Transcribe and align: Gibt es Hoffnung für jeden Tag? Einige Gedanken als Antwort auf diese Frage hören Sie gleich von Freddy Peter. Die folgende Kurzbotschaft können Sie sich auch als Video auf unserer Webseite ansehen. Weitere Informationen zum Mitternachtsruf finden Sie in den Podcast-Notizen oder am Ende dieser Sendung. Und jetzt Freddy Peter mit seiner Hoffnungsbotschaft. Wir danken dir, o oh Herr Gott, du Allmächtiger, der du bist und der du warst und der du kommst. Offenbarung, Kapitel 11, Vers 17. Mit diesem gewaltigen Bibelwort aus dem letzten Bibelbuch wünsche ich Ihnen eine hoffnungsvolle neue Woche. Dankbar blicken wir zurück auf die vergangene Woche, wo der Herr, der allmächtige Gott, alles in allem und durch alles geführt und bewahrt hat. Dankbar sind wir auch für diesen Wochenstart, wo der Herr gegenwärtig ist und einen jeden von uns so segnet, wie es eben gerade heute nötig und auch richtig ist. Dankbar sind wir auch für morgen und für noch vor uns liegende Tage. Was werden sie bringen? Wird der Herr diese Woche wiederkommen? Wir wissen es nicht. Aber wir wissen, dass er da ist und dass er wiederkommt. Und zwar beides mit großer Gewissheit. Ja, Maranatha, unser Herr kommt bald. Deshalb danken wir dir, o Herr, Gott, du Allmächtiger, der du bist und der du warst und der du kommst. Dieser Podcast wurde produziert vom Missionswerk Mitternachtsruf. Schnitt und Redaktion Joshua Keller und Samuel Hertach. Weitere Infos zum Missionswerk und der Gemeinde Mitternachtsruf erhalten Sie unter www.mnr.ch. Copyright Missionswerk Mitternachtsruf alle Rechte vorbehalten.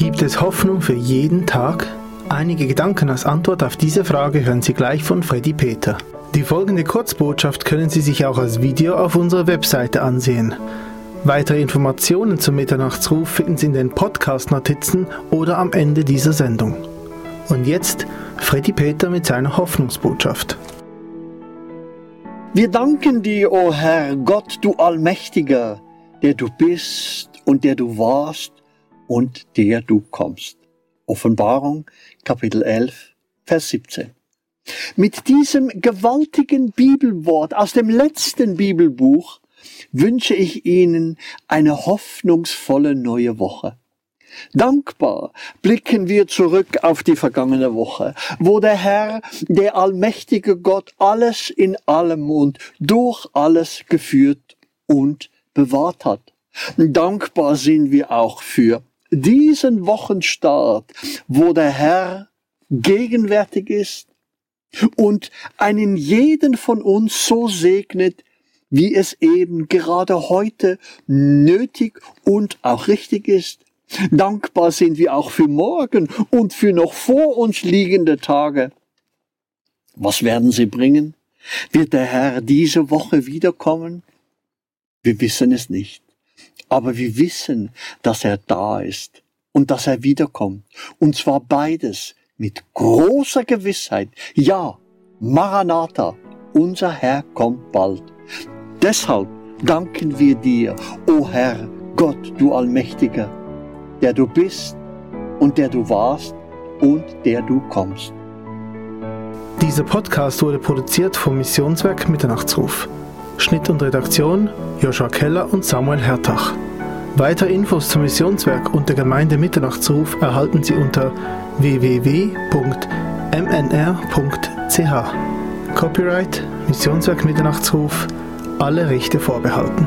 Gibt 0.00 0.22
es 0.22 0.40
Hoffnung 0.40 0.80
für 0.80 0.94
jeden 0.94 1.44
Tag? 1.44 1.86
Einige 2.30 2.66
Gedanken 2.66 3.10
als 3.10 3.26
Antwort 3.26 3.62
auf 3.62 3.76
diese 3.76 4.02
Frage 4.02 4.46
hören 4.46 4.62
Sie 4.62 4.72
gleich 4.72 5.04
von 5.04 5.22
Freddy 5.22 5.52
Peter. 5.52 5.98
Die 6.34 6.42
folgende 6.42 6.84
Kurzbotschaft 6.84 7.66
können 7.66 7.90
Sie 7.90 8.00
sich 8.00 8.24
auch 8.24 8.38
als 8.38 8.62
Video 8.62 8.96
auf 8.96 9.14
unserer 9.14 9.46
Webseite 9.46 10.00
ansehen. 10.00 10.54
Weitere 11.24 11.60
Informationen 11.60 12.38
zum 12.38 12.54
Mitternachtsruf 12.54 13.28
finden 13.28 13.58
Sie 13.58 13.66
in 13.66 13.74
den 13.74 13.90
Podcast-Notizen 13.90 15.06
oder 15.30 15.58
am 15.58 15.70
Ende 15.72 16.02
dieser 16.02 16.32
Sendung. 16.32 16.76
Und 17.50 17.66
jetzt 17.66 18.06
Freddy 18.38 18.72
Peter 18.72 19.10
mit 19.10 19.26
seiner 19.26 19.58
Hoffnungsbotschaft. 19.58 20.56
Wir 22.54 22.70
danken 22.70 23.20
dir, 23.20 23.52
o 23.52 23.68
oh 23.68 23.74
Herr 23.74 24.16
Gott, 24.16 24.60
du 24.62 24.72
Allmächtiger, 24.76 25.78
der 26.22 26.32
du 26.32 26.48
bist 26.56 27.28
und 27.44 27.64
der 27.64 27.74
du 27.74 27.98
warst 27.98 28.59
und 29.10 29.56
der 29.56 29.82
du 29.82 30.04
kommst. 30.12 30.56
Offenbarung, 31.04 31.90
Kapitel 32.22 32.62
11, 32.62 33.16
Vers 33.44 33.70
17. 33.70 34.12
Mit 34.94 35.26
diesem 35.26 35.68
gewaltigen 35.74 36.70
Bibelwort 36.70 37.56
aus 37.56 37.72
dem 37.72 37.90
letzten 37.90 38.56
Bibelbuch 38.56 39.40
wünsche 39.90 40.34
ich 40.34 40.64
Ihnen 40.64 41.18
eine 41.48 41.86
hoffnungsvolle 41.86 42.94
neue 42.94 43.40
Woche. 43.40 43.76
Dankbar 44.52 45.32
blicken 45.60 46.06
wir 46.06 46.28
zurück 46.28 46.84
auf 46.84 47.02
die 47.02 47.16
vergangene 47.16 47.74
Woche, 47.74 48.14
wo 48.38 48.60
der 48.60 48.76
Herr, 48.76 49.22
der 49.48 49.74
allmächtige 49.76 50.56
Gott, 50.56 50.94
alles 50.98 51.50
in 51.50 51.76
allem 51.86 52.30
und 52.30 52.60
durch 52.78 53.26
alles 53.32 53.82
geführt 53.88 54.56
und 54.86 55.30
bewahrt 55.52 56.04
hat. 56.04 56.32
Dankbar 56.76 57.56
sind 57.56 57.90
wir 57.90 58.12
auch 58.12 58.42
für 58.42 58.84
diesen 59.10 59.86
Wochenstart, 59.86 60.92
wo 61.28 61.52
der 61.52 61.70
Herr 61.70 62.28
gegenwärtig 62.70 63.70
ist 63.70 64.08
und 64.96 65.30
einen 65.56 65.96
jeden 65.96 66.56
von 66.56 66.80
uns 66.82 67.26
so 67.26 67.48
segnet, 67.48 68.24
wie 68.70 68.94
es 68.94 69.16
eben 69.20 69.66
gerade 69.68 70.28
heute 70.28 70.78
nötig 71.06 72.00
und 72.24 72.58
auch 72.62 72.86
richtig 72.86 73.26
ist. 73.26 73.64
Dankbar 74.12 74.70
sind 74.70 74.98
wir 74.98 75.14
auch 75.14 75.32
für 75.32 75.48
morgen 75.48 76.08
und 76.30 76.52
für 76.52 76.72
noch 76.72 76.92
vor 76.92 77.36
uns 77.36 77.62
liegende 77.62 78.18
Tage. 78.18 78.70
Was 79.96 80.22
werden 80.22 80.52
sie 80.52 80.66
bringen? 80.66 81.14
Wird 81.72 81.92
der 81.92 82.04
Herr 82.04 82.40
diese 82.40 82.90
Woche 82.90 83.26
wiederkommen? 83.26 84.04
Wir 85.02 85.20
wissen 85.20 85.50
es 85.50 85.68
nicht. 85.70 86.04
Aber 86.68 86.96
wir 86.96 87.16
wissen, 87.16 87.70
dass 88.02 88.24
er 88.24 88.38
da 88.38 88.80
ist 88.80 89.22
und 89.52 89.70
dass 89.70 89.86
er 89.86 90.02
wiederkommt. 90.02 90.64
Und 90.98 91.16
zwar 91.16 91.40
beides 91.40 92.14
mit 92.36 92.62
großer 92.74 93.44
Gewissheit. 93.44 94.08
Ja, 94.34 94.78
Maranatha, 95.20 96.16
unser 96.54 96.90
Herr 96.90 97.22
kommt 97.34 97.72
bald. 97.72 98.02
Deshalb 98.82 99.28
danken 99.62 100.18
wir 100.18 100.34
dir, 100.34 100.74
o 101.06 101.28
Herr, 101.28 101.68
Gott, 101.96 102.32
du 102.38 102.54
Allmächtiger, 102.54 103.28
der 104.00 104.12
du 104.12 104.26
bist 104.26 104.76
und 105.40 105.58
der 105.58 105.68
du 105.68 105.86
warst 105.88 106.34
und 106.80 107.04
der 107.24 107.42
du 107.42 107.60
kommst. 107.68 108.14
Dieser 109.60 109.84
Podcast 109.84 110.42
wurde 110.42 110.58
produziert 110.58 111.16
vom 111.16 111.36
Missionswerk 111.36 112.08
Mitternachtsruf. 112.08 112.88
Schnitt 113.40 113.70
und 113.70 113.82
Redaktion 113.82 114.50
Joshua 114.80 115.08
Keller 115.08 115.52
und 115.52 115.64
Samuel 115.64 116.00
Hertach. 116.00 116.52
Weitere 117.16 117.52
Infos 117.52 117.88
zum 117.88 118.02
Missionswerk 118.02 118.72
und 118.72 118.88
der 118.88 118.96
Gemeinde 118.96 119.38
Mitternachtsruf 119.38 120.20
erhalten 120.20 120.62
Sie 120.62 120.74
unter 120.74 121.12
www.mnr.ch. 121.58 122.34
Copyright 125.74 126.44
Missionswerk 126.68 127.24
Mitternachtsruf 127.24 128.06
alle 128.58 128.88
Rechte 128.88 129.18
vorbehalten. 129.18 129.86